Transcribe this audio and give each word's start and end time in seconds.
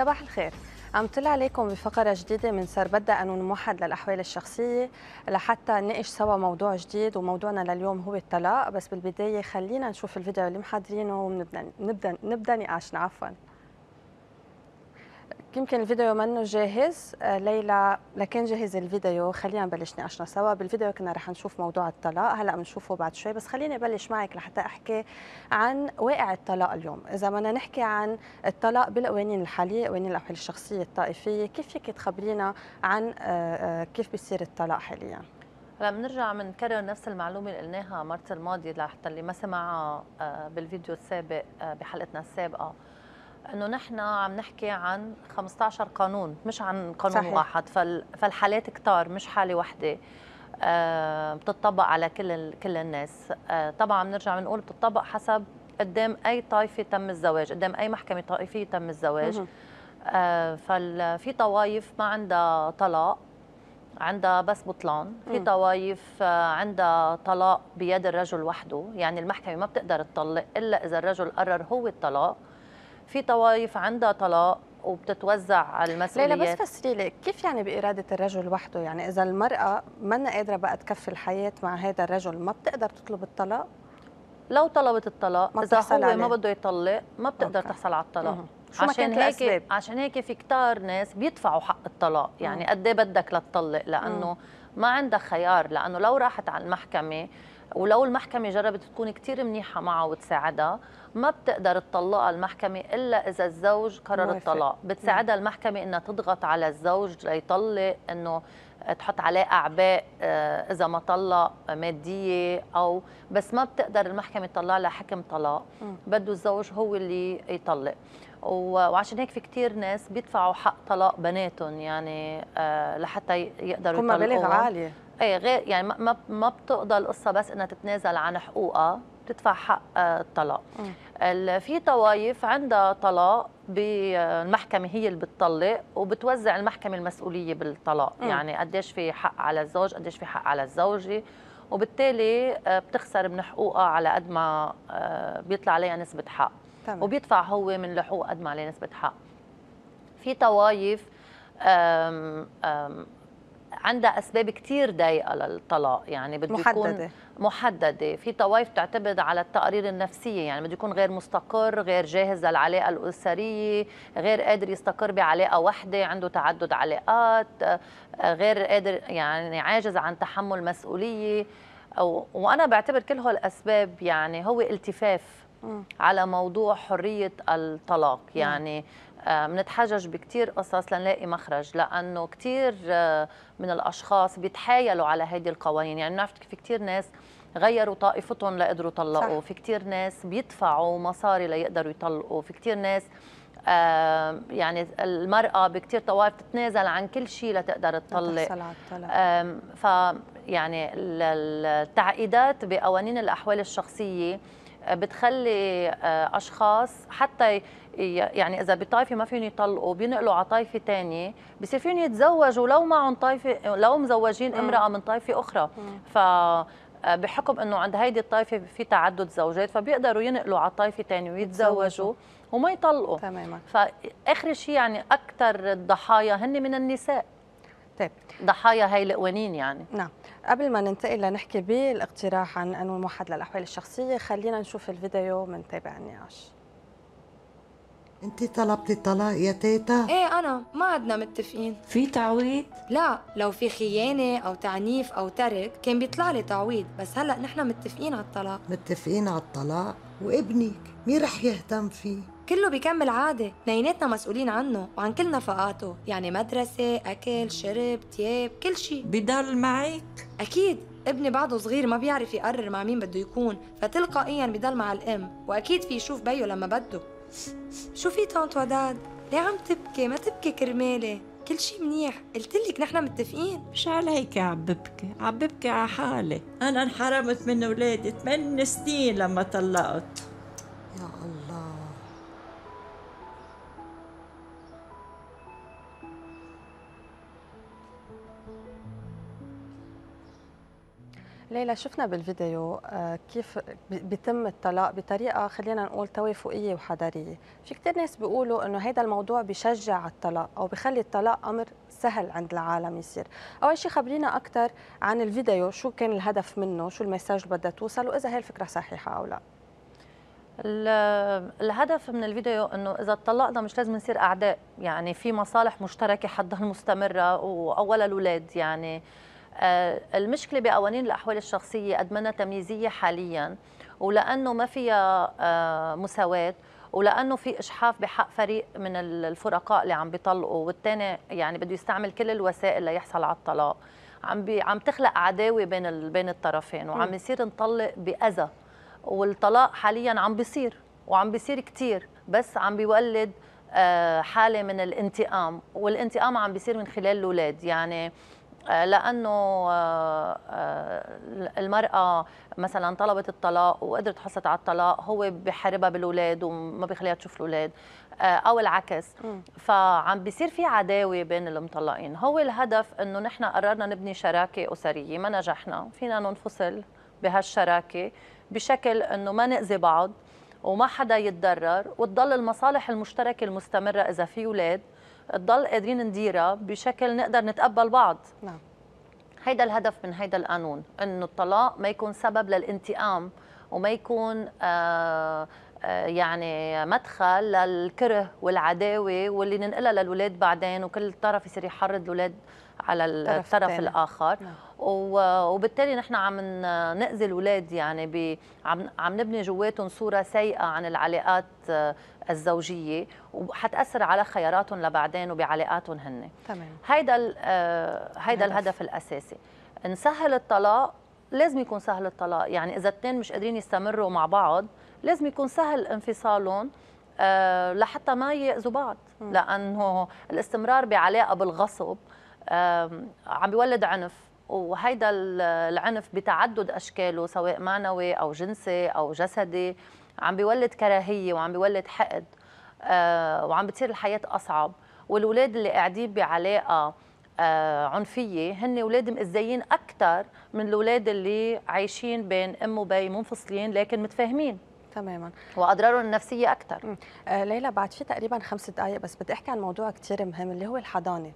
صباح 0.00 0.20
الخير. 0.20 0.52
عم 0.94 1.06
طلع 1.06 1.30
عليكم 1.30 1.68
بفقرة 1.68 2.16
جديدة 2.18 2.50
من 2.50 2.66
سربدة 2.66 3.18
قانون 3.18 3.42
موحد 3.42 3.84
للأحوال 3.84 4.20
الشخصية 4.20 4.90
لحتى 5.28 5.72
نناقش 5.72 6.06
سوا 6.06 6.36
موضوع 6.36 6.76
جديد 6.76 7.16
وموضوعنا 7.16 7.72
لليوم 7.72 8.00
هو 8.00 8.14
الطلاق. 8.14 8.68
بس 8.68 8.88
بالبداية 8.88 9.42
خلينا 9.42 9.90
نشوف 9.90 10.16
الفيديو 10.16 10.46
اللي 10.46 10.58
محضرينه 10.58 11.26
ونبدأ 11.26 11.72
نبدأ 11.80 12.16
نبدأ 12.24 12.56
نقاشنا 12.56 12.98
عفواً. 12.98 13.30
يمكن 15.56 15.80
الفيديو 15.80 16.14
منه 16.14 16.42
جاهز؟ 16.42 17.16
آه، 17.22 17.38
ليلى 17.38 17.98
لكن 18.16 18.44
جاهز 18.44 18.76
الفيديو. 18.76 19.32
خلينا 19.32 19.64
نبلش 19.64 19.94
نقاشنا 19.98 20.26
سوا. 20.26 20.54
بالفيديو 20.54 20.92
كنا 20.92 21.12
رح 21.12 21.28
نشوف 21.28 21.60
موضوع 21.60 21.88
الطلاق. 21.88 22.32
هلا 22.32 22.56
بنشوفه 22.56 22.96
بعد 22.96 23.14
شوي 23.14 23.32
بس 23.32 23.46
خليني 23.46 23.74
أبلش 23.74 24.10
معك 24.10 24.36
لحتى 24.36 24.60
أحكي 24.60 25.04
عن 25.52 25.90
واقع 25.98 26.32
الطلاق 26.32 26.72
اليوم. 26.72 27.02
إذا 27.14 27.30
بدنا 27.30 27.52
نحكي 27.52 27.82
عن 27.82 28.18
الطلاق 28.46 28.88
بالقوانين 28.88 29.40
الحالية 29.40 29.88
قوانين 29.88 30.10
الاحوال 30.10 30.30
الشخصية 30.30 30.82
الطائفية 30.82 31.46
كيف 31.46 31.68
فيك 31.68 31.86
تخبرينا 31.86 32.54
عن 32.84 33.14
آه، 33.18 33.82
آه، 33.82 33.84
كيف 33.84 34.10
بيصير 34.10 34.40
الطلاق 34.40 34.78
حاليا؟ 34.78 35.22
هلا 35.80 35.90
بنرجع 35.90 36.32
بنكرر 36.32 36.84
نفس 36.84 37.08
المعلومة 37.08 37.50
اللي 37.50 37.62
قلناها 37.62 38.02
مرة 38.02 38.20
الماضية 38.30 38.72
لحتى 38.72 39.08
اللي 39.08 39.22
ما 39.22 39.32
سمعها 39.32 40.04
بالفيديو 40.48 40.94
السابق 40.94 41.44
بحلقتنا 41.62 42.20
السابقة. 42.20 42.74
إنه 43.54 43.66
نحن 43.66 44.00
عم 44.00 44.36
نحكي 44.36 44.70
عن 44.70 45.14
15 45.36 45.84
قانون 45.84 46.36
مش 46.46 46.62
عن 46.62 46.92
قانون 46.92 47.22
صحيح. 47.22 47.34
واحد. 47.34 47.68
فالحالات 48.18 48.70
كتار 48.70 49.08
مش 49.08 49.26
حالة 49.26 49.54
وحدة. 49.54 49.98
آه، 50.62 51.34
بتطبق 51.34 51.84
على 51.84 52.08
كل 52.08 52.52
كل 52.52 52.76
الناس. 52.76 53.32
آه، 53.50 53.70
طبعا 53.70 54.04
بنرجع 54.04 54.40
بنقول 54.40 54.60
بتطبق 54.60 55.02
حسب 55.02 55.44
قدام 55.80 56.16
أي 56.26 56.42
طائفة 56.42 56.82
تم 56.82 57.10
الزواج 57.10 57.52
قدام 57.52 57.74
أي 57.74 57.88
محكمة 57.88 58.20
طائفية 58.20 58.64
تم 58.64 58.88
الزواج. 58.88 59.42
آه، 60.06 60.54
ففي 60.54 61.32
طوائف 61.38 61.92
ما 61.98 62.04
عندها 62.04 62.70
طلاق 62.70 63.18
عندها 64.00 64.40
بس 64.40 64.68
بطلان. 64.68 65.12
في 65.24 65.38
طوائف 65.40 66.22
عندها 66.22 67.16
طلاق 67.16 67.60
بيد 67.76 68.06
الرجل 68.06 68.42
وحده. 68.42 68.84
يعني 68.94 69.20
المحكمة 69.20 69.56
ما 69.56 69.66
بتقدر 69.66 70.02
تطلق 70.02 70.44
إلا 70.56 70.84
إذا 70.86 70.98
الرجل 70.98 71.30
قرر 71.30 71.62
هو 71.72 71.86
الطلاق. 71.86 72.36
في 73.10 73.22
طوائف 73.22 73.76
عندها 73.76 74.12
طلاق 74.12 74.58
وبتتوزع 74.84 75.66
على 75.66 75.94
المسؤوليات. 75.94 76.38
ليلى 76.38 76.52
بس 76.52 76.58
فسري 76.58 76.94
لي 76.94 77.10
كيف 77.10 77.44
يعني 77.44 77.62
بإرادة 77.62 78.04
الرجل 78.12 78.48
وحده؟ 78.48 78.80
يعني 78.80 79.08
إذا 79.08 79.22
المرأة 79.22 79.82
ما 80.02 80.30
قادرة 80.30 80.56
بقى 80.56 80.76
تكفي 80.76 81.08
الحياة 81.08 81.52
مع 81.62 81.74
هذا 81.74 82.04
الرجل 82.04 82.38
ما 82.38 82.52
بتقدر 82.52 82.88
تطلب 82.88 83.22
الطلاق؟ 83.22 83.66
لو 84.50 84.66
طلبت 84.66 85.06
الطلاق 85.06 85.56
ما 85.56 85.62
إذا 85.62 85.80
هو 85.80 85.84
عليه. 86.04 86.14
ما 86.14 86.28
بده 86.28 86.48
يطلق 86.48 87.02
ما 87.18 87.30
بتقدر 87.30 87.58
أوكي. 87.58 87.68
تحصل 87.68 87.92
على 87.92 88.04
الطلاق. 88.04 88.44
شو 88.72 88.84
عشان 88.84 89.12
هيك 89.12 89.18
الأسباب؟ 89.18 89.62
عشان 89.70 89.98
هيك 89.98 90.20
في 90.20 90.34
كتار 90.34 90.78
ناس 90.78 91.14
بيدفعوا 91.14 91.60
حق 91.60 91.86
الطلاق. 91.86 92.30
يعني 92.40 92.66
قد 92.66 92.86
إيه 92.86 92.94
بدك 92.94 93.34
لتطلق؟ 93.34 93.82
لأنه 93.86 94.36
ما 94.76 94.88
عندها 94.88 95.18
خيار 95.18 95.68
لأنه 95.70 95.98
لو 95.98 96.16
راحت 96.16 96.48
على 96.48 96.64
المحكمة 96.64 97.28
ولو 97.74 98.04
المحكمة 98.04 98.50
جربت 98.50 98.84
تكون 98.84 99.10
كتير 99.10 99.44
منيحة 99.44 99.80
معها 99.80 100.04
وتساعدها 100.04 100.78
ما 101.14 101.30
بتقدر 101.30 101.78
تطلقها 101.78 102.30
المحكمة 102.30 102.80
إلا 102.80 103.28
إذا 103.28 103.44
الزوج 103.44 103.98
قرر 104.00 104.22
الطلاق. 104.36 104.78
بتساعدها 104.84 105.34
المحكمة 105.34 105.82
إنها 105.82 105.98
تضغط 105.98 106.44
على 106.44 106.68
الزوج 106.68 107.26
ليطلق 107.26 107.96
إنه 108.10 108.42
تحط 108.98 109.20
عليه 109.20 109.40
أعباء 109.40 110.04
آه، 110.22 110.72
إذا 110.72 110.86
ما 110.86 110.98
طلق 110.98 111.52
مادية 111.70 112.64
أو 112.76 113.02
بس 113.30 113.54
ما 113.54 113.64
بتقدر 113.64 114.06
المحكمة 114.06 114.46
تطلع 114.46 114.78
لها 114.78 114.90
حكم 114.90 115.22
طلاق. 115.30 115.64
بده 116.06 116.32
الزوج 116.32 116.72
هو 116.72 116.96
اللي 116.96 117.40
يطلق. 117.54 117.94
وعشان 118.42 119.18
هيك 119.18 119.30
في 119.30 119.40
كتير 119.40 119.72
ناس 119.72 120.08
بيدفعوا 120.08 120.52
حق 120.52 120.74
طلاق 120.88 121.20
بناتهم 121.20 121.80
يعني 121.80 122.46
آه، 122.58 122.98
لحتى 122.98 123.36
يقدروا 123.60 123.98
يطلقوا 123.98 124.16
مبالغ 124.16 124.44
عالية. 124.44 124.92
إيه 125.20 125.36
غير 125.36 125.68
يعني 125.68 125.88
ما 125.88 126.16
ما 126.28 126.48
بتقضى 126.48 126.98
القصة 126.98 127.30
بس 127.30 127.50
إنها 127.50 127.66
تتنازل 127.66 128.16
عن 128.16 128.38
حقوقها 128.38 129.00
بتدفع 129.24 129.52
حق 129.52 129.82
آه، 129.96 130.20
الطلاق. 130.20 130.62
في 131.60 131.80
طوائف 131.86 132.44
عندها 132.44 132.92
طلاق 132.92 133.50
بالمحكمه 133.68 134.88
هي 134.92 135.08
اللي 135.08 135.18
بتطلق 135.18 135.80
وبتوزع 135.96 136.56
المحكمة 136.56 136.96
المسؤولية 136.96 137.54
بالطلاق. 137.54 138.12
م. 138.20 138.24
يعني 138.24 138.56
قديش 138.56 138.92
في 138.92 139.12
حق 139.12 139.34
على 139.40 139.60
الزوج 139.60 139.94
قديش 139.94 140.16
في 140.18 140.26
حق 140.26 140.46
على 140.46 140.62
الزوجة. 140.62 141.22
وبالتالي 141.70 142.56
آه، 142.66 142.78
بتخسر 142.78 143.28
من 143.28 143.42
حقوقها 143.42 143.82
على 143.82 144.08
قد 144.08 144.30
ما 144.30 144.72
آه، 144.90 145.40
بيطلع 145.40 145.72
عليها 145.72 145.96
نسبة 145.96 146.24
حق. 146.28 146.52
تمام. 146.86 147.02
وبيدفع 147.02 147.40
هو 147.42 147.78
من 147.78 147.92
الحقوق 147.98 148.26
قد 148.30 148.40
ما 148.40 148.50
عليه 148.50 148.68
نسبة 148.68 148.88
حق. 148.92 149.14
في 150.24 150.34
طوائف 150.34 151.06
عندها 153.72 154.18
أسباب 154.18 154.50
كثير 154.50 154.90
ضيقه 154.90 155.34
للطلاق 155.34 156.04
يعني 156.08 156.38
بده. 156.38 156.54
يكون 156.70 157.10
محددة 157.38 158.16
في 158.16 158.32
طوائف 158.32 158.68
تعتمد 158.68 159.18
على 159.18 159.40
التقارير 159.40 159.88
النفسية 159.88 160.40
يعني 160.46 160.60
بده 160.64 160.72
يكون 160.72 160.92
غير 160.92 161.10
مستقر 161.10 161.80
غير 161.80 162.06
جاهز 162.06 162.44
للعلاقة 162.46 162.88
الأسرية 162.88 163.86
غير 164.16 164.42
قادر 164.42 164.68
يستقر 164.70 165.12
بعلاقة 165.12 165.58
واحدة 165.58 166.06
عنده 166.06 166.28
تعدد 166.28 166.72
علاقات 166.72 167.46
غير 168.24 168.58
قادر 168.66 169.00
يعني 169.08 169.60
عاجز 169.60 169.96
عن 169.96 170.18
تحمل 170.18 170.64
مسؤولية 170.64 171.46
وأنا 172.34 172.66
بعتبر 172.66 173.00
كل 173.02 173.18
هالاسباب 173.18 174.02
يعني 174.02 174.46
هو 174.46 174.60
التفاف 174.60 175.22
على 176.00 176.26
موضوع 176.26 176.74
حرية 176.74 177.32
الطلاق. 177.48 178.20
يعني 178.34 178.84
بنتحجج 179.26 180.06
بكثير 180.08 180.50
قصص 180.50 180.92
لنلاقي 180.92 181.26
مخرج 181.26 181.76
لأنه 181.76 182.26
كثير 182.26 182.74
آه، 182.86 183.28
من 183.58 183.70
الأشخاص 183.70 184.38
بيتحايلوا 184.38 185.06
على 185.06 185.24
هذه 185.24 185.48
القوانين. 185.48 185.98
يعني 185.98 186.14
بنعرف 186.14 186.32
في 186.50 186.56
كثير 186.56 186.82
ناس 186.82 187.08
غيروا 187.56 187.94
طائفتهم 187.94 188.58
ليقدروا 188.58 188.90
يطلقوا. 188.90 189.40
في 189.40 189.54
كثير 189.54 189.84
ناس 189.84 190.26
بيدفعوا 190.26 190.98
مصاري 190.98 191.46
ليقدروا 191.46 191.90
يطلقوا. 191.90 192.42
في 192.42 192.52
كثير 192.52 192.74
ناس 192.74 193.02
آه 193.68 194.40
يعني 194.50 194.86
المرأة 195.00 195.68
بكثير 195.68 196.00
طوائف 196.00 196.34
تتنازل 196.36 196.86
عن 196.86 197.08
كل 197.08 197.28
شيء 197.28 197.54
لتقدر 197.58 197.98
تطلق. 197.98 198.48
آه 199.10 199.56
ف 199.76 199.84
يعني 200.46 200.90
التعقيدات 200.94 202.64
بقوانين 202.64 203.18
الأحوال 203.18 203.60
الشخصية 203.60 204.40
بتخلي 204.94 205.88
آه، 205.88 206.36
أشخاص 206.36 206.94
حتى 207.10 207.62
يعني 207.98 208.60
إذا 208.60 208.74
بطائفه 208.74 209.16
ما 209.16 209.24
فيهم 209.24 209.42
يطلقوا 209.42 209.94
بينقلوا 209.94 210.32
على 210.32 210.44
طائفه 210.44 210.78
ثانية 210.86 211.34
بصير 211.60 211.80
فيهم 211.80 211.98
يتزوجوا 211.98 212.68
لو 212.68 212.84
معهم 212.84 213.14
طائفه 213.14 213.76
لو 213.76 213.98
مزوجين 213.98 214.54
امرأة 214.54 214.88
من 214.88 215.00
طائفه 215.00 215.40
أخرى. 215.40 215.70
ف 216.14 216.18
آه، 216.18 217.16
بحكم 217.16 217.60
إنه 217.60 217.76
عند 217.76 217.96
هيدي 217.96 218.20
الطائفه 218.20 218.58
في 218.58 218.84
تعدد 218.84 219.28
زوجات 219.28 219.70
فبيقدروا 219.70 220.22
ينقلوا 220.22 220.58
على 220.58 220.70
طائفه 220.70 221.02
ثانية 221.02 221.32
ويتزوجوا 221.32 222.14
وما 222.52 222.70
يطلقوا. 222.70 223.18
تماما. 223.18 223.58
فاخر 223.66 224.52
شيء 224.52 224.74
يعني 224.74 225.04
أكثر 225.12 225.72
الضحايا 225.72 226.34
هن 226.34 226.62
من 226.62 226.74
النساء. 226.74 227.24
طيب 228.00 228.10
ضحايا 228.44 228.94
هاي 228.94 229.02
القوانين 229.02 229.54
يعني. 229.54 229.84
نعم. 229.92 230.08
قبل 230.46 230.70
ما 230.72 230.80
ننتقل 230.80 231.20
لنحكي 231.20 231.60
بالاقتراح 231.60 232.58
عن 232.58 232.74
قانون 232.74 233.00
موحد 233.00 233.30
للأحوال 233.30 233.62
الشخصية 233.62 234.18
خلينا 234.18 234.60
نشوف 234.60 234.90
الفيديو 234.90 235.42
ونتابع 235.42 235.96
النقاش 235.96 236.48
انت 238.22 238.44
طلبتي 238.44 238.92
الطلاق 238.92 239.32
يا 239.32 239.52
تيتا؟ 239.52 240.06
إيه 240.08 240.38
أنا. 240.38 240.62
ما 240.74 240.84
عدنا 240.84 241.16
متفقين. 241.16 241.76
في 241.86 242.06
تعويض؟ 242.06 242.64
لا. 242.90 243.20
لو 243.36 243.50
في 243.50 243.68
خيانة 243.68 244.38
أو 244.38 244.54
تعنيف 244.54 245.12
أو 245.12 245.28
ترك 245.28 245.72
كان 245.82 245.98
بيطلع 245.98 246.30
لي 246.30 246.42
تعويض. 246.42 246.86
بس 246.98 247.18
هلأ 247.18 247.38
نحن 247.38 247.68
متفقين 247.68 248.14
على 248.14 248.22
الطلاق. 248.22 248.60
متفقين 248.68 249.28
على 249.28 249.38
الطلاق؟ 249.38 249.96
وابنك 250.22 250.80
مين 251.06 251.22
رح 251.22 251.44
يهتم 251.44 251.88
فيه؟ 251.88 252.18
كله 252.50 252.68
بيكمل 252.68 253.08
عادي 253.08 253.52
اثنيناتنا 253.62 254.06
مسؤولين 254.06 254.48
عنه 254.48 254.88
وعن 254.96 255.14
كل 255.14 255.30
نفقاته. 255.30 255.96
يعني 256.06 256.30
مدرسة 256.30 256.96
أكل 256.96 257.50
شرب 257.50 258.00
تياب 258.16 258.50
كل 258.62 258.76
شيء 258.76 259.04
بضل 259.06 259.56
معك؟ 259.56 260.28
أكيد. 260.40 260.78
ابني 261.06 261.30
بعده 261.30 261.58
صغير 261.58 261.86
ما 261.86 261.96
بيعرف 261.96 262.34
يقرر 262.34 262.70
مع 262.70 262.84
مين 262.84 262.98
بده 262.98 263.20
يكون 263.20 263.56
فتلقائيا 263.82 264.46
بضل 264.46 264.74
مع 264.74 264.92
الأم. 264.92 265.44
وأكيد 265.48 265.82
في 265.82 265.94
يشوف 265.94 266.22
بيو 266.22 266.46
لما 266.46 266.66
بده. 266.66 267.00
شو 267.94 268.10
في 268.10 268.26
طنط 268.26 268.56
وداد؟ 268.56 268.96
ليه 269.32 269.38
عم 269.38 269.54
تبكي؟ 269.68 270.08
ما 270.08 270.16
تبكي 270.16 270.52
كرمالي 270.52 271.20
كل 271.48 271.60
شيء 271.60 271.84
منيح. 271.84 272.22
قلت 272.34 272.56
لك 272.68 272.80
نحن 272.80 273.04
متفقين. 273.04 273.64
مش 273.72 273.88
عليك 273.88 274.38
عم 274.38 274.64
ببكي. 274.64 275.08
عم 275.20 275.38
ببكي 275.38 275.68
على 275.68 275.88
حالي. 275.88 276.40
أنا 276.62 276.82
انحرمت 276.82 277.46
من 277.46 277.62
أولادي 277.62 278.10
ثمان 278.10 278.64
سنين 278.64 279.16
لما 279.16 279.42
طلقت. 279.42 280.22
يا 280.98 281.04
الله. 281.04 281.39
ليلى 291.50 291.76
شفنا 291.76 292.06
بالفيديو 292.06 292.80
آه، 292.86 293.18
كيف 293.32 293.58
بيتم 293.90 294.46
الطلاق 294.46 294.90
بطريقة 294.90 295.48
خلينا 295.48 295.84
نقول 295.84 296.08
توافقية 296.08 296.74
وحضارية. 296.74 297.38
في 297.64 297.74
كثير 297.74 297.96
ناس 297.96 298.16
بيقولوا 298.16 298.66
إنه 298.66 298.78
هذا 298.78 299.02
الموضوع 299.02 299.42
بيشجع 299.42 299.94
على 299.94 300.10
الطلاق 300.10 300.50
أو 300.56 300.66
بخلي 300.66 301.00
الطلاق 301.00 301.48
أمر 301.48 301.68
سهل 301.88 302.30
عند 302.30 302.52
العالم 302.52 302.96
يصير. 302.96 303.26
أول 303.62 303.78
شيء 303.78 303.90
خبرينا 303.90 304.36
أكثر 304.36 304.70
عن 305.02 305.20
الفيديو 305.20 305.70
شو 305.70 305.90
كان 305.90 306.12
الهدف 306.12 306.58
منه 306.58 306.88
شو 306.88 307.04
المساج 307.04 307.42
اللي 307.44 307.56
بدها 307.56 307.70
توصل 307.70 308.08
وإذا 308.08 308.28
هي 308.28 308.38
الفكرة 308.38 308.64
صحيحة 308.64 309.16
أو 309.16 309.26
لا. 309.26 309.40
الهدف 311.60 312.10
من 312.10 312.24
الفيديو 312.24 312.64
إنه 312.64 312.90
إذا 312.90 313.12
اتطلقنا 313.12 313.60
مش 313.60 313.78
لازم 313.78 313.96
نصير 313.96 314.18
أعداء 314.18 314.58
يعني 314.78 315.14
في 315.14 315.32
مصالح 315.32 315.80
مشتركة 315.80 316.28
حتضل 316.28 316.64
مستمره 316.64 317.36
واولها 317.36 318.06
الأولاد 318.06 318.56
يعني 318.56 319.02
آه، 319.56 320.00
المشكلة 320.14 320.60
بقوانين 320.60 321.06
الأحوال 321.06 321.36
الشخصية 321.36 321.96
قد 321.96 322.12
ما 322.12 322.30
تمييزية 322.30 322.88
حاليا 322.88 323.56
ولأنه 324.00 324.52
ما 324.52 324.66
فيها 324.66 325.32
آه، 325.40 325.94
مساواة 325.94 326.54
ولأنه 326.92 327.36
في 327.36 327.58
إشحاف 327.58 328.00
بحق 328.00 328.30
فريق 328.30 328.64
من 328.76 328.96
الفرقاء 328.96 329.82
اللي 329.82 329.94
عم 329.94 330.10
بيطلقوا 330.10 330.66
والثاني 330.66 331.18
يعني 331.30 331.58
بده 331.58 331.74
يستعمل 331.74 332.12
كل 332.12 332.30
الوسائل 332.30 332.82
ليحصل 332.82 333.24
على 333.24 333.32
الطلاق. 333.36 333.76
عم 334.24 334.44
بي 334.44 334.60
عم 334.62 334.78
تخلق 334.78 335.18
عداوة 335.18 335.64
بين 335.64 336.12
بين 336.12 336.28
الطرفين 336.28 336.88
وعم 336.88 337.14
يصير 337.14 337.44
نطلق 337.44 337.92
بأذى 337.96 338.48
والطلاق 339.04 339.74
حاليا 339.74 340.20
عم 340.20 340.36
بيصير 340.36 340.76
وعم 341.06 341.30
بيصير 341.30 341.60
كثير 341.60 342.08
بس 342.28 342.56
عم 342.56 342.76
بيولد 342.76 343.30
آه، 343.72 344.20
حالة 344.20 344.62
من 344.62 344.80
الانتقام 344.80 345.60
والانتقام 345.74 346.36
عم 346.36 346.52
بيصير 346.52 346.78
من 346.78 346.86
خلال 346.86 347.16
الأولاد. 347.18 347.64
يعني 347.64 348.12
لأنه 348.68 349.28
آه، 349.70 351.04
المرأة 351.58 352.26
مثلا 352.58 352.96
طلبت 352.96 353.28
الطلاق 353.28 353.84
وقدرت 353.84 354.16
تحصل 354.16 354.40
على 354.44 354.58
الطلاق 354.58 355.00
هو 355.00 355.30
بحاربها 355.30 355.88
بالأولاد 355.88 356.42
وما 356.42 356.86
بيخليها 356.86 357.14
تشوف 357.14 357.36
الأولاد 357.36 357.70
أو 358.20 358.60
العكس. 358.60 359.06
فعم 359.58 360.24
بيصير 360.24 360.48
في 360.48 360.64
عداوة 360.64 361.22
بين 361.22 361.48
المطلقين. 361.48 362.16
هو 362.16 362.38
الهدف 362.38 363.00
إنه 363.00 363.18
نحن 363.18 363.44
قررنا 363.44 363.86
نبني 363.86 364.14
شراكة 364.14 364.72
أسرية 364.72 365.18
ما 365.18 365.28
نجحنا. 365.28 365.88
فينا 365.92 366.20
ننفصل 366.20 366.82
بهالشراكة 367.22 368.12
بشكل 368.50 369.02
إنه 369.02 369.32
ما 369.32 369.46
نأذي 369.46 369.76
بعض 369.76 370.10
وما 370.62 370.86
حدا 370.86 371.16
يتضرر 371.16 371.84
وتضل 371.98 372.32
المصالح 372.32 372.90
المشتركة 372.90 373.44
المستمرة 373.44 374.00
إذا 374.00 374.24
في 374.24 374.46
أولاد 374.46 374.80
تضل 375.32 375.66
قادرين 375.66 375.98
نديرها 375.98 376.54
بشكل 376.54 377.16
نقدر 377.16 377.44
نتقبل 377.44 377.88
بعض. 377.88 378.18
نعم. 378.42 378.58
هيدا 379.44 379.64
الهدف 379.64 379.94
من 380.04 380.12
هيدا 380.12 380.36
القانون 380.36 380.84
إنه 381.02 381.24
الطلاق 381.24 381.78
ما 381.78 381.88
يكون 381.88 382.12
سبب 382.12 382.50
للانتقام 382.50 383.30
وما 383.70 383.90
يكون 383.90 384.48
آه, 384.62 385.48
آه، 385.84 386.06
يعني 386.06 386.86
مدخل 386.86 387.52
للكره 387.52 388.30
والعداوة 388.42 389.30
واللي 389.30 389.58
ننقلها 389.58 389.92
للاولاد 389.92 390.38
بعدين 390.38 390.84
وكل 390.84 391.12
طرف 391.22 391.46
يصير 391.46 391.64
يحرض 391.64 392.02
الاولاد 392.02 392.34
على 392.88 393.04
الطرف. 393.04 393.78
الآخر. 393.78 394.36
نعم. 394.40 394.54
وبالتالي 394.78 395.96
نحن 395.96 396.14
عم 396.14 396.40
ناذي 396.98 397.24
الاولاد 397.24 397.72
يعني 397.72 398.06
ب... 398.06 398.38
عم 398.64 398.90
عم 398.98 399.20
نبني 399.20 399.42
جواتهم 399.42 399.88
صورة 399.88 400.22
سيئة 400.22 400.62
عن 400.62 400.86
العلاقات 400.86 401.44
آه، 401.70 401.94
الزوجية 402.30 403.06
وحتأثر 403.34 404.02
على 404.02 404.24
خياراتهم 404.24 404.82
لبعدين 404.82 405.30
وبعلاقاتهم 405.30 405.98
هن 405.98 406.28
تمام. 406.48 406.68
هيدا 406.86 407.34
آه، 407.38 408.10
هيدا 408.16 408.44
الهدف 408.44 408.80
الأساسي. 408.80 409.36
نسهل 409.86 410.34
الطلاق 410.34 410.94
لازم 411.30 411.58
يكون 411.58 411.78
سهل 411.78 412.06
الطلاق. 412.06 412.50
يعني 412.50 412.76
إذا 412.76 412.88
الاثنين 412.88 413.18
مش 413.18 413.32
قادرين 413.32 413.56
يستمروا 413.56 414.10
مع 414.10 414.26
بعض 414.26 414.64
لازم 415.02 415.26
يكون 415.26 415.48
سهل 415.48 415.86
انفصالهم 415.86 416.70
أه 417.20 417.72
لحتى 417.72 418.14
ما 418.14 418.34
يأذوا 418.34 418.72
بعض. 418.72 418.96
م. 419.20 419.32
لأنه 419.32 420.08
الاستمرار 420.30 420.84
بعلاقة 420.84 421.34
بالغصب 421.34 421.96
عم 423.26 423.50
بيولد 423.50 423.84
عنف. 423.84 424.12
وهيدا 424.48 425.10
العنف 425.10 426.08
بتعدد 426.14 426.70
أشكاله 426.70 427.26
سواء 427.26 427.60
معنوي 427.60 428.12
أو 428.12 428.32
جنسي 428.32 428.86
أو 428.86 429.12
جسدي. 429.12 429.76
عم 430.18 430.36
بيولد 430.36 430.74
كراهية 430.74 431.32
وعم 431.32 431.52
بيولد 431.52 431.88
حقد 431.88 432.24
آه، 432.82 433.46
وعم 433.46 433.66
بتصير 433.66 433.90
الحياة 433.90 434.20
أصعب. 434.24 434.72
والاولاد 435.08 435.56
اللي 435.56 435.70
قاعدين 435.70 436.12
بعلاقة 436.12 436.94
آه، 437.40 437.86
عنفية 437.86 438.52
هن 438.52 438.78
أولاد 438.78 439.10
مأذيين 439.10 439.62
أكثر 439.72 440.24
من 440.54 440.68
الاولاد 440.68 441.08
اللي 441.08 441.60
عايشين 441.68 442.28
بين 442.28 442.56
أم 442.56 442.78
وبي 442.78 443.08
منفصلين 443.08 443.72
لكن 443.72 444.02
متفاهمين. 444.02 444.58
تماما. 444.94 445.30
وأضرارهم 445.56 446.00
النفسية 446.00 446.52
أكثر 446.52 446.96
آه 447.28 447.44
ليلى 447.44 447.70
بعد 447.70 447.92
في 447.92 448.04
تقريبا 448.04 448.38
خمس 448.38 448.70
دقائق 448.70 449.00
بس 449.00 449.16
بدي 449.22 449.32
أحكي 449.32 449.50
عن 449.50 449.60
موضوع 449.60 449.90
كثير 449.90 450.24
مهم 450.24 450.50
اللي 450.50 450.66
هو 450.66 450.76
الحضانة. 450.76 451.32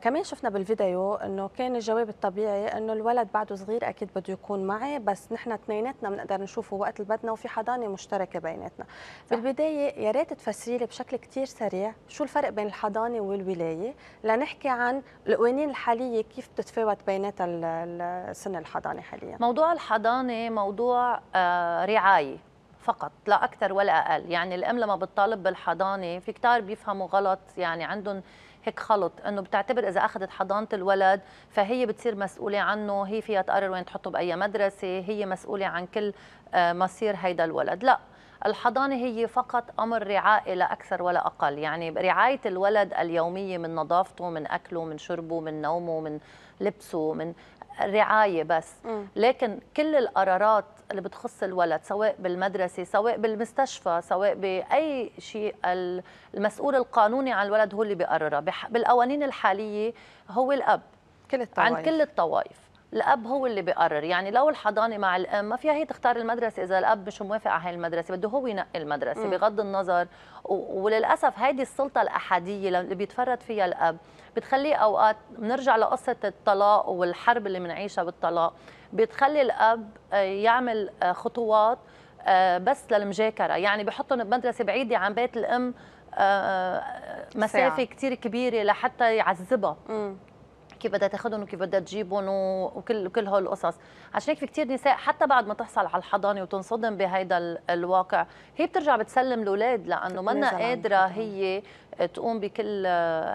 كمان 0.00 0.24
شفنا 0.24 0.50
بالفيديو 0.50 1.14
إنه 1.14 1.48
كان 1.58 1.76
الجواب 1.76 2.08
الطبيعي 2.08 2.66
إنه 2.66 2.92
الولد 2.92 3.28
بعده 3.34 3.56
صغير 3.56 3.88
أكيد 3.88 4.10
بده 4.16 4.32
يكون 4.32 4.64
معي 4.64 4.98
بس 4.98 5.32
نحن 5.32 5.52
اثنيناتنا 5.52 6.10
بنقدر 6.10 6.40
نشوفه 6.40 6.76
وقت 6.76 7.00
اللي 7.00 7.16
بدنا 7.16 7.32
وفي 7.32 7.48
حضانة 7.48 7.88
مشتركة 7.88 8.38
بيناتنا. 8.38 8.86
بالبداية 9.30 10.04
يا 10.04 10.10
ريت 10.10 10.32
تفسري 10.32 10.78
لي 10.78 10.86
بشكل 10.86 11.16
كثير 11.16 11.44
سريع 11.44 11.92
شو 12.08 12.24
الفرق 12.24 12.48
بين 12.48 12.66
الحضانة 12.66 13.20
والولاية 13.20 13.94
لنحكي 14.24 14.68
عن 14.68 15.02
القوانين 15.26 15.70
الحالية 15.70 16.22
كيف 16.22 16.48
بتتفاوت 16.48 16.98
بيناتها 17.06 18.32
سن 18.32 18.56
الحضانة 18.56 19.00
حاليا. 19.00 19.36
موضوع 19.40 19.72
الحضانة 19.72 20.50
موضوع 20.50 21.20
آه 21.34 21.84
رعاية. 21.84 22.36
فقط 22.82 23.12
لا 23.26 23.44
أكثر 23.44 23.72
ولا 23.72 23.92
أقل. 23.92 24.30
يعني 24.30 24.54
الأم 24.54 24.78
لما 24.78 24.96
بتطالب 24.96 25.42
بالحضانة 25.42 26.18
في 26.18 26.32
كتار 26.32 26.60
بيفهموا 26.60 27.06
غلط 27.06 27.38
يعني 27.56 27.84
عندهم 27.84 28.22
هيك 28.64 28.80
خلط 28.80 29.12
إنه 29.26 29.40
بتعتبر 29.40 29.88
إذا 29.88 30.04
أخذت 30.04 30.30
حضانة 30.30 30.68
الولد 30.72 31.20
فهي 31.50 31.86
بتصير 31.86 32.14
مسؤولة 32.16 32.58
عنه 32.58 33.02
هي 33.02 33.20
فيها 33.20 33.42
تقرر 33.42 33.70
وين 33.70 33.84
تحطه 33.84 34.10
بأي 34.10 34.36
مدرسة 34.36 34.98
هي 34.98 35.26
مسؤولة 35.26 35.66
عن 35.66 35.86
كل 35.86 36.12
آه، 36.54 36.72
مصير 36.72 37.16
هيدا 37.16 37.44
الولد. 37.44 37.84
لا 37.84 37.98
الحضانة 38.46 38.94
هي 38.94 39.26
فقط 39.28 39.64
أمر 39.80 40.06
رعائي 40.06 40.54
لا 40.54 40.72
أكثر 40.72 41.02
ولا 41.02 41.26
أقل. 41.26 41.58
يعني 41.58 41.90
رعاية 41.90 42.40
الولد 42.46 42.94
اليومية 42.94 43.58
من 43.58 43.74
نظافته 43.74 44.30
من 44.30 44.46
أكله 44.46 44.84
من 44.84 44.98
شربه 44.98 45.40
من 45.40 45.62
نومه 45.62 46.00
من 46.00 46.20
لبسه 46.60 47.12
من 47.12 47.34
رعاية 47.80 48.42
بس. 48.42 48.74
لكن 49.16 49.58
كل 49.76 49.96
القرارات 49.96 50.64
اللي 50.90 51.02
بتخص 51.02 51.42
الولد 51.42 51.80
سواء 51.82 52.16
بالمدرسة 52.18 52.84
سواء 52.84 53.16
بالمستشفى 53.16 54.00
سواء 54.04 54.34
بأي 54.34 55.12
شيء 55.18 55.54
المسؤول 56.34 56.74
القانوني 56.76 57.32
عن 57.32 57.46
الولد 57.46 57.74
هو 57.74 57.82
اللي 57.82 57.94
بيقررها. 57.94 58.40
بالقوانين 58.68 59.22
الحالية 59.22 59.92
هو 60.30 60.52
الأب. 60.52 60.80
كل 61.30 61.42
الطوائف. 61.42 61.72
عن 61.76 61.82
كل 61.82 62.00
الطوائف. 62.00 62.62
الأب 62.92 63.26
هو 63.26 63.46
اللي 63.46 63.62
بيقرر. 63.62 64.04
يعني 64.04 64.30
لو 64.30 64.48
الحضانة 64.48 64.98
مع 64.98 65.16
الأم 65.16 65.44
ما 65.44 65.56
فيها 65.56 65.72
هي 65.72 65.84
تختار 65.84 66.16
المدرسة. 66.16 66.62
إذا 66.62 66.78
الأب 66.78 67.06
مش 67.06 67.22
موافق 67.22 67.50
على 67.50 67.62
هاي 67.62 67.74
المدرسة 67.74 68.16
بده 68.16 68.28
هو 68.28 68.46
ينقي 68.46 68.82
المدرسة 68.82 69.26
م. 69.26 69.30
بغض 69.30 69.60
النظر. 69.60 70.06
وللأسف 70.44 71.38
هيدي 71.38 71.62
السلطة 71.62 72.02
الأحادية 72.02 72.68
اللي 72.80 72.94
بيتفرد 72.94 73.40
فيها 73.40 73.64
الأب. 73.64 73.96
بتخليه 74.36 74.74
أوقات 74.74 75.16
بنرجع 75.38 75.76
لقصة 75.76 76.16
الطلاق 76.24 76.88
والحرب 76.88 77.46
اللي 77.46 77.60
بنعيشها 77.60 78.04
بالطلاق. 78.04 78.54
بتخلي 78.92 79.42
الأب 79.42 79.90
آه، 80.12 80.16
يعمل 80.16 80.90
آه، 81.02 81.12
خطوات 81.12 81.78
آه، 82.22 82.58
بس 82.58 82.92
للمجاكرة. 82.92 83.54
يعني 83.54 83.84
بحطهم 83.84 84.24
بمدرسة 84.24 84.64
بعيدة 84.64 84.96
عن 84.98 85.14
بيت 85.14 85.36
الأم 85.36 85.74
مسافة 87.36 87.84
كثير 87.84 88.14
كبيرة 88.14 88.62
لحتى 88.62 89.16
يعذبها. 89.16 89.76
كيف 90.82 90.92
بدها 90.92 91.08
تاخذهم 91.08 91.42
وكيف 91.42 91.60
بدها 91.60 91.80
تجيبهم 91.80 92.28
وكل 92.28 93.08
كل 93.08 93.26
هول 93.26 93.42
القصص. 93.42 93.74
عشان 94.14 94.30
هيك 94.30 94.38
في 94.38 94.46
كثير 94.46 94.68
نساء 94.68 94.96
حتى 94.96 95.26
بعد 95.26 95.46
ما 95.46 95.54
تحصل 95.54 95.86
على 95.86 95.96
الحضانة 95.98 96.42
وتنصدم 96.42 96.96
بهيدا 96.96 97.58
الواقع 97.70 98.26
هي 98.56 98.66
بترجع 98.66 98.96
بتسلم 98.96 99.42
الأولاد 99.42 99.86
لأنه 99.86 100.22
منا 100.22 100.50
قادرة 100.50 100.96
هي 100.96 101.62
تقوم 102.14 102.40
بكل 102.40 102.86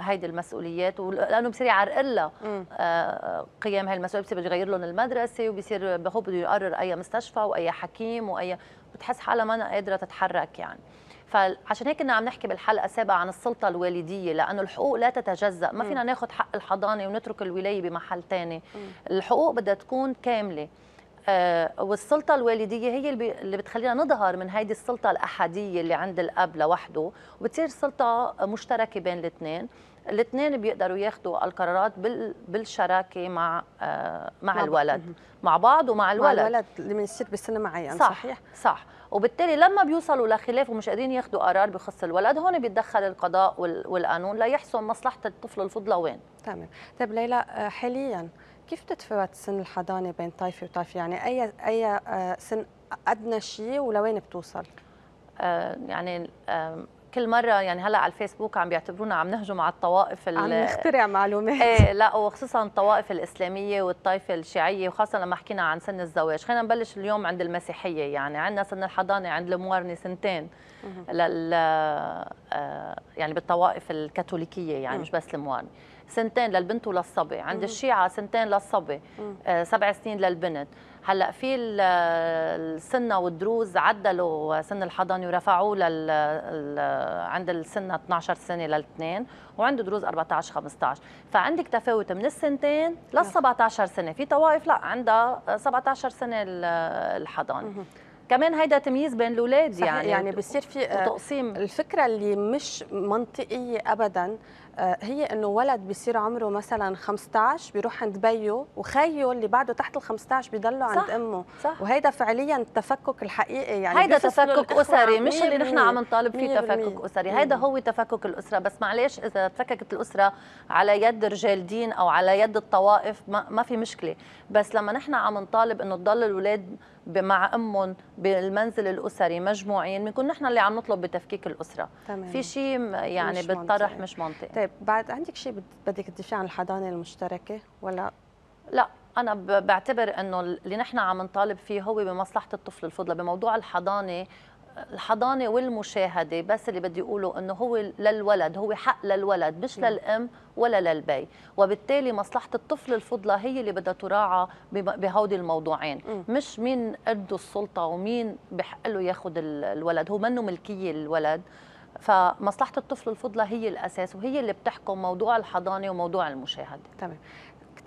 هيدي 0.02 0.26
المسؤوليات 0.26 1.00
لأنه 1.00 1.50
بصير 1.50 1.68
يعرقل 1.68 2.16
لها 2.16 2.32
آه، 2.80 3.46
قيام 3.62 3.88
هاي 3.88 3.98
المسؤولية 3.98 4.26
بصير 4.26 4.38
بده 4.40 4.48
يغير 4.48 4.68
لهم 4.68 4.84
المدرسة 4.84 5.50
وبصير 5.50 6.10
هو 6.10 6.22
بده 6.22 6.38
يقرر 6.38 6.74
أي 6.74 6.96
مستشفى 6.96 7.40
وأي 7.40 7.72
حكيم 7.72 8.30
وأي 8.30 8.58
بتحس 8.96 9.20
حالها 9.20 9.46
ما 9.46 9.72
قادرة 9.72 9.96
تتحرك 9.96 10.60
يعني. 10.60 10.80
فعشان 11.28 11.88
هيك 11.88 12.00
كنا 12.00 12.14
عم 12.14 12.26
نحكي 12.26 12.48
بالحلقة 12.48 12.86
السابقه 12.86 13.16
عن 13.16 13.30
السلطة 13.30 13.68
الوالدية 13.68 14.34
لأنه 14.34 14.62
الحقوق 14.62 14.96
لا 14.96 15.10
تتجزأ. 15.10 15.72
ما 15.72 15.84
فينا 15.84 16.04
ناخذ 16.04 16.30
حق 16.32 16.56
الحضانة 16.56 17.08
ونترك 17.08 17.42
الولاية 17.42 17.82
بمحل 17.82 18.24
ثاني 18.30 18.62
الحقوق 19.12 19.52
بدها 19.52 19.74
تكون 19.74 20.14
كاملة. 20.14 20.68
آه 21.30 21.72
والسلطة 21.80 22.36
الوالدية 22.36 22.92
هي 22.92 23.10
اللي 23.10 23.58
بتخلينا 23.58 23.94
نظهر 23.94 24.36
من 24.38 24.50
هيدي 24.50 24.72
السلطة 24.72 25.12
الأحادية 25.12 25.82
اللي 25.82 25.94
عند 25.94 26.20
الأب 26.20 26.58
لوحده 26.58 27.12
وبتصير 27.42 27.68
سلطة 27.68 28.36
مشتركة 28.42 29.00
بين 29.00 29.20
الاثنين. 29.20 29.68
الاثنين 30.10 30.62
بيقدروا 30.62 30.98
ياخذوا 30.98 31.46
القرارات 31.46 31.94
بال- 32.00 32.36
بالشراكة 32.48 33.30
مع 33.30 33.64
آه، 33.82 34.32
مع 34.42 34.54
مع- 34.54 34.64
الولد. 34.64 35.14
مع 35.44 35.58
بعض 35.58 35.90
ومع 35.90 36.06
مع 36.06 36.12
الولد. 36.12 36.40
الولد 36.40 36.66
اللي 36.80 36.94
بيصير 36.94 37.28
بسن 37.34 37.62
معين 37.62 37.98
صح 37.98 38.10
صحيح؟ 38.10 38.38
صح. 38.56 38.86
وبالتالي 39.12 39.56
لما 39.56 39.84
بيوصلوا 39.84 40.28
لخلاف 40.28 40.70
ومش 40.70 40.90
قادرين 40.90 41.12
ياخذوا 41.12 41.44
قرار 41.44 41.70
بخص 41.70 42.04
الولد 42.04 42.38
هون 42.38 42.60
بيتدخل 42.60 43.04
القضاء 43.04 43.56
وال- 43.58 43.88
والقانون 43.88 44.38
ليحسم 44.38 44.88
مصلحة 44.88 45.20
الطفل 45.26 45.62
الفضلى 45.62 45.96
وين. 45.96 46.20
تمام. 46.46 46.70
طيب 47.00 47.14
ليلى 47.14 47.36
آه، 47.50 47.70
حاليا 47.70 48.30
كيف 48.68 48.84
تتفاوت 48.84 49.30
سن 49.36 49.60
الحضانة 49.60 50.14
بين 50.18 50.30
طائفه 50.30 50.66
وطائفه 50.68 50.98
يعني 50.98 51.26
أي 51.26 51.52
أي 51.66 51.86
آه، 51.86 52.36
سن 52.40 52.66
أدنى 53.08 53.42
شيء 53.42 53.80
ولوين 53.80 54.20
بتوصل؟ 54.20 54.64
يعني 55.88 56.30
كل 57.14 57.30
مرة 57.30 57.62
يعني 57.62 57.82
هلأ 57.82 57.98
على 57.98 58.12
الفيسبوك 58.14 58.58
عم 58.58 58.70
بيعتبرونا 58.70 59.16
عم 59.16 59.28
نهجم 59.32 59.62
على 59.62 59.74
الطوائف 59.74 60.30
ال- 60.30 60.38
عم 60.38 60.54
نخترع 60.54 61.08
معلومات. 61.08 61.62
إيه 61.62 61.92
لا 61.94 62.16
وخصوصا 62.16 62.64
الطوائف 62.64 63.12
الإسلامية 63.12 63.82
والطائفة 63.82 64.34
الشيعية 64.34 64.88
وخاصة 64.90 65.20
لما 65.20 65.36
حكينا 65.36 65.62
عن 65.62 65.80
سن 65.80 66.00
الزواج. 66.00 66.44
خلينا 66.44 66.62
نبلش 66.62 66.98
اليوم 66.98 67.26
عند 67.26 67.42
المسيحية 67.42 68.14
يعني 68.14 68.38
عندنا 68.38 68.64
سن 68.64 68.84
الحضانة 68.84 69.30
عند 69.30 69.54
الموارنة 69.54 69.96
سنتين 69.96 70.50
لل 71.12 71.52
آه، 71.54 73.00
يعني 73.18 73.34
بالطوائف 73.34 73.92
الكاثوليكية 73.92 74.78
يعني 74.78 74.98
مش 74.98 75.12
بس 75.12 75.34
الموارنة. 75.34 75.70
سنتين 76.08 76.52
للبنت 76.52 76.88
وللصبي. 76.88 77.40
عند 77.40 77.64
الشيعة 77.64 78.08
سنتين 78.08 78.48
للصبي. 78.48 79.02
آه، 79.48 79.64
سبع 79.64 79.92
سنين 79.92 80.18
للبنت. 80.18 80.68
هلا 81.08 81.32
في 81.32 81.56
ال- 81.56 81.82
السنة 82.76 83.20
والدروز 83.20 83.78
عدلوا 83.78 84.62
سن 84.62 84.84
الحضانة 84.84 85.28
ورفعوه 85.28 85.76
لل 85.76 86.10
عند 87.30 87.50
السنة 87.50 87.96
12 87.96 88.34
سنة 88.36 88.66
للاثنين 88.66 89.26
وعنده 89.58 89.84
دروز 89.84 90.06
14 90.06 90.54
15 90.54 91.02
فعندك 91.32 91.68
تفاوت 91.68 92.12
من 92.12 92.26
السنتين 92.26 92.96
لل 93.14 93.26
17 93.26 93.86
سنة. 93.86 94.12
في 94.14 94.26
طوائف 94.26 94.68
لا 94.68 94.74
عندها 94.74 95.42
17 95.58 96.10
سنة 96.10 96.42
ال- 96.42 96.66
الحضانة. 97.22 97.86
كمان 98.30 98.54
هيدا 98.54 98.78
تمييز 98.78 99.14
بين 99.16 99.34
الأولاد 99.34 99.74
صحيح 99.74 99.86
يعني 99.86 100.10
يعني 100.10 100.32
بصير 100.32 100.62
في 100.62 100.86
آه، 100.86 101.02
وتقسيم 101.02 101.56
الفكرة 101.56 102.06
اللي 102.06 102.36
مش 102.36 102.84
منطقية 102.92 103.80
أبدا 103.86 104.38
آه، 104.80 104.98
هي 105.02 105.26
إنه 105.26 105.48
ولد 105.48 105.80
بيصير 105.80 106.18
عمره 106.18 106.50
مثلا 106.50 106.96
15 106.96 107.74
بيروح 107.74 108.04
عند 108.04 108.18
بيه 108.18 108.66
وخيه 108.76 109.32
اللي 109.32 109.48
بعده 109.48 109.74
تحت 109.74 109.98
ال 109.98 110.02
15 110.02 110.52
بيضلوا 110.52 110.84
عند 110.84 111.00
صح، 111.00 111.10
أمه 111.14 111.46
صح 111.64 111.82
وهيدا 111.82 112.10
فعليا 112.10 112.58
التفكك 112.58 113.24
الحقيقي 113.24 113.82
يعني 113.82 114.00
هيدا 114.00 114.18
تفكك 114.18 114.72
أسري 114.72 115.20
مش 115.20 115.42
اللي 115.42 115.58
نحن 115.58 115.78
100%. 115.78 115.80
عم 115.80 116.00
نطالب 116.00 116.32
فيه 116.38 116.60
100%. 116.60 116.62
تفكك 116.62 117.06
أسري. 117.06 117.32
هيدا 117.32 117.56
هو 117.56 117.78
تفكك 117.80 118.26
الأسرة 118.26 118.60
بس 118.60 118.74
معلش 118.82 119.20
إذا 119.20 119.48
تفككت 119.48 119.94
الأسرة 119.94 120.34
على 120.70 121.02
يد 121.02 121.26
رجال 121.26 121.68
دين 121.68 121.92
أو 121.92 122.08
على 122.08 122.40
يد 122.40 122.58
الطوائف 122.58 123.22
ما, 123.28 123.46
ما 123.50 123.64
في 123.64 123.78
مشكلة 123.78 124.16
بس 124.52 124.76
لما 124.76 124.92
نحن 124.92 125.14
عم 125.14 125.38
نطالب 125.38 125.82
إنه 125.82 125.96
تضل 125.96 126.24
الأولاد 126.24 126.78
مع 127.08 127.56
امهم 127.56 127.96
بالمنزل 128.18 128.88
الأسري 128.88 129.40
مجموعين 129.40 130.06
بنكون 130.06 130.28
نحن 130.28 130.46
اللي 130.46 130.60
عم 130.60 130.76
نطلب 130.76 131.02
بتفكيك 131.02 131.48
الأسرة 131.48 131.90
تمام. 132.08 132.30
في 132.30 132.44
شيء 132.44 132.80
يعني 132.94 133.40
مش 133.40 133.46
بتطرح 133.48 133.92
منطقي. 133.92 134.02
مش 134.04 134.20
منطقي 134.20 134.48
طيب 134.56 134.70
بعد 134.82 135.12
عندك 135.12 135.36
شيء 135.36 135.52
بد- 135.52 135.64
بدك 135.88 136.06
تدافعي 136.06 136.40
عن 136.40 136.46
الحضانة 136.46 136.90
المشتركة 136.90 137.60
ولا 137.82 138.12
لا 138.72 138.88
أنا 139.18 139.34
بعتبر 139.60 140.20
إنه 140.20 140.40
اللي 140.40 140.78
نحن 140.78 141.00
عم 141.00 141.22
نطالب 141.22 141.58
فيه 141.58 141.82
هو 141.82 141.94
بمصلحة 141.96 142.50
الطفل 142.54 142.86
الفضلى 142.86 143.16
بموضوع 143.16 143.56
الحضانة 143.56 144.26
الحضانة 144.94 145.48
والمشاهدة 145.48 146.42
بس 146.42 146.70
اللي 146.70 146.80
بدي 146.80 147.02
أقوله 147.02 147.40
إنه 147.40 147.54
هو 147.54 147.78
للولد 148.00 148.58
هو 148.58 148.74
حق 148.74 149.06
للولد 149.06 149.64
مش 149.64 149.80
للأم 149.80 150.30
ولا 150.58 150.82
للبي. 150.94 151.28
وبالتالي 151.58 152.14
مصلحة 152.14 152.50
الطفل 152.56 152.94
الفضلى 152.94 153.34
هي 153.34 153.60
اللي 153.60 153.72
بدها 153.72 153.94
تراعى 153.94 154.48
بهودي 154.72 155.36
الموضوعين. 155.36 156.02
مم. 156.08 156.24
مش 156.30 156.60
مين 156.60 156.96
قده 157.08 157.36
السلطة 157.36 157.86
ومين 157.86 158.38
بحق 158.52 158.88
له 158.88 159.02
ياخذ 159.02 159.38
ال- 159.38 159.64
الولد 159.66 160.12
هو 160.12 160.18
منه 160.18 160.42
ملكية 160.42 160.92
الولد. 160.92 161.42
فمصلحة 162.00 162.72
الطفل 162.78 163.10
الفضلى 163.10 163.44
هي 163.44 163.68
الأساس 163.68 164.16
وهي 164.16 164.40
اللي 164.40 164.54
بتحكم 164.54 165.02
موضوع 165.02 165.38
الحضانة 165.38 165.90
وموضوع 165.90 166.28
المشاهدة. 166.28 166.82
تمام. 167.00 167.18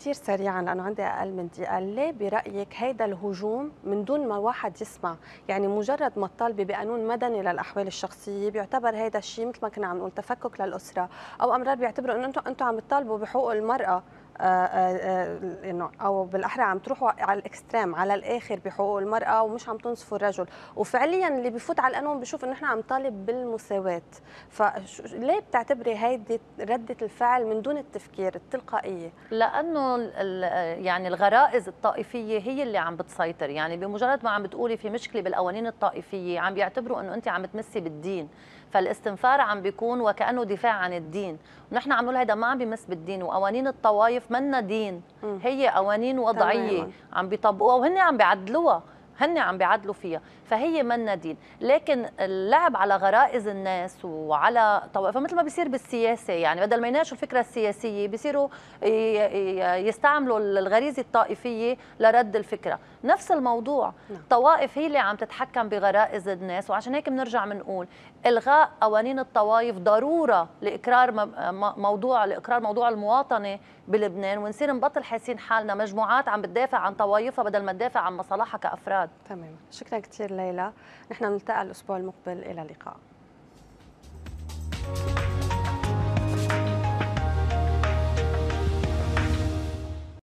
كثير 0.00 0.14
سريعا 0.14 0.62
لأنه 0.62 0.82
عندي 0.82 1.02
أقل 1.02 1.32
من 1.32 1.48
دقيقة. 1.48 1.78
ليه 1.78 2.12
برأيك 2.12 2.74
هيدا 2.76 3.04
الهجوم 3.04 3.72
من 3.84 4.04
دون 4.04 4.28
ما 4.28 4.36
واحد 4.36 4.80
يسمع؟ 4.80 5.16
يعني 5.48 5.68
مجرد 5.68 6.12
ما 6.18 6.26
تطالبي 6.26 6.64
بقانون 6.64 7.06
مدني 7.06 7.42
للأحوال 7.42 7.86
الشخصية 7.86 8.50
بيعتبر 8.50 8.96
هيدا 8.96 9.18
الشيء 9.18 9.46
مثل 9.46 9.58
ما 9.62 9.68
كنا 9.68 9.86
عم 9.86 9.98
نقول 9.98 10.10
تفكك 10.10 10.60
للأسرة 10.60 11.08
أو 11.42 11.54
أمرار 11.54 11.76
بيعتبروا 11.76 12.14
إنه 12.16 12.26
أنتم 12.26 12.42
أنتم 12.46 12.66
عم 12.66 12.78
تطالبوا 12.78 13.18
بحقوق 13.18 13.52
المرأة. 13.52 14.02
إنه 14.40 15.90
أو 16.00 16.24
بالأحرى 16.24 16.62
عم 16.62 16.78
تروحوا 16.78 17.10
على 17.22 17.38
الإكستريم 17.38 17.94
على 17.94 18.14
الآخر 18.14 18.60
بحقوق 18.64 18.98
المرأة 18.98 19.42
ومش 19.42 19.68
عم 19.68 19.76
تنصفوا 19.76 20.16
الرجل. 20.16 20.46
وفعليا 20.76 21.28
اللي 21.28 21.50
بيفوت 21.50 21.80
على 21.80 21.90
القانون 21.90 22.20
بشوف 22.20 22.44
إنه 22.44 22.52
نحن 22.52 22.64
عم 22.64 22.78
نطالب 22.78 23.26
بالمساواة. 23.26 24.02
فليه 24.50 25.40
بتعتبري 25.40 25.94
هيدي 25.96 26.40
ردة 26.60 26.96
الفعل 27.02 27.46
من 27.46 27.62
دون 27.62 27.78
التفكير 27.78 28.34
التلقائية؟ 28.34 29.12
لأنه 29.30 29.96
يعني 30.84 31.08
الغرائز 31.08 31.68
الطائفية 31.68 32.40
هي 32.40 32.62
اللي 32.62 32.78
عم 32.78 32.96
بتسيطر. 32.96 33.50
يعني 33.50 33.76
بمجرد 33.76 34.24
ما 34.24 34.30
عم 34.30 34.42
بتقولي 34.42 34.76
في 34.76 34.90
مشكلة 34.90 35.22
بالقوانين 35.22 35.66
الطائفية 35.66 36.40
عم 36.40 36.54
بيعتبروا 36.54 37.00
إنه 37.00 37.14
انت 37.14 37.28
عم 37.28 37.44
تمسي 37.44 37.80
بالدين. 37.80 38.28
فالاستنفار 38.72 39.40
عم 39.40 39.62
بيكون 39.62 40.00
وكأنه 40.00 40.44
دفاع 40.44 40.72
عن 40.72 40.92
الدين 40.92 41.38
ونحن 41.72 41.92
عم 41.92 42.04
نقول 42.04 42.16
هذا 42.16 42.34
ما 42.34 42.46
عم 42.46 42.58
بيمس 42.58 42.84
بالدين 42.86 43.22
وقوانين 43.22 43.66
الطوائف 43.66 44.30
منا 44.30 44.60
دين. 44.60 45.02
هي 45.42 45.68
قوانين 45.68 46.18
وضعية. 46.18 46.82
عم 47.12 47.28
بيطبقوها 47.28 47.74
وهن 47.74 47.98
عم 47.98 48.16
بيعدلوها 48.16 48.82
هن 49.20 49.38
عم 49.38 49.58
بيعدلوا 49.58 49.94
فيها 49.94 50.20
فهي 50.44 50.82
منا 50.82 51.14
دين 51.14 51.36
لكن 51.60 52.08
اللعب 52.20 52.76
على 52.76 52.96
غرائز 52.96 53.48
الناس 53.48 54.04
وعلى 54.04 54.82
طوائف 54.94 55.16
مثل 55.16 55.36
ما 55.36 55.42
بيصير 55.42 55.68
بالسياسة 55.68 56.32
يعني 56.32 56.60
بدل 56.60 56.80
ما 56.80 56.88
يناقشوا 56.88 57.16
الفكرة 57.16 57.40
السياسية 57.40 58.08
بيصيروا 58.08 58.48
يستعملوا 59.76 60.38
الغريزة 60.38 61.02
الطائفية 61.02 61.76
لرد 62.00 62.36
الفكرة. 62.36 62.78
نفس 63.04 63.32
الموضوع 63.32 63.92
نعم. 64.10 64.18
الطوائف 64.18 64.78
هي 64.78 64.86
اللي 64.86 64.98
عم 64.98 65.16
تتحكم 65.16 65.68
بغرائز 65.68 66.28
الناس 66.28 66.70
وعشان 66.70 66.94
هيك 66.94 67.08
بنرجع 67.08 67.44
بنقول 67.44 67.86
إلغاء 68.26 68.70
قوانين 68.80 69.18
الطوائف 69.18 69.78
ضرورة 69.78 70.48
لإقرار 70.62 71.12
موضوع 71.76 72.24
لإقرار 72.24 72.60
موضوع 72.60 72.88
المواطنة 72.88 73.58
بلبنان 73.88 74.38
ونصير 74.38 74.72
نبطل 74.72 75.04
حاسين 75.04 75.38
حالنا. 75.38 75.74
مجموعات 75.74 76.28
عم 76.28 76.42
بتدافع 76.42 76.78
عن 76.78 76.94
طوائفها 76.94 77.44
بدل 77.44 77.62
ما 77.62 77.72
تدافع 77.72 78.00
عن 78.00 78.16
مصالحها 78.16 78.58
كأفراد. 78.58 79.09
تمام. 79.28 79.56
شكرا 79.70 79.98
كثير 79.98 80.32
ليلى. 80.32 80.72
نحن 81.10 81.24
نلتقى 81.24 81.62
الأسبوع 81.62 81.96
المقبل. 81.96 82.38
إلى 82.38 82.62
اللقاء. 82.62 82.96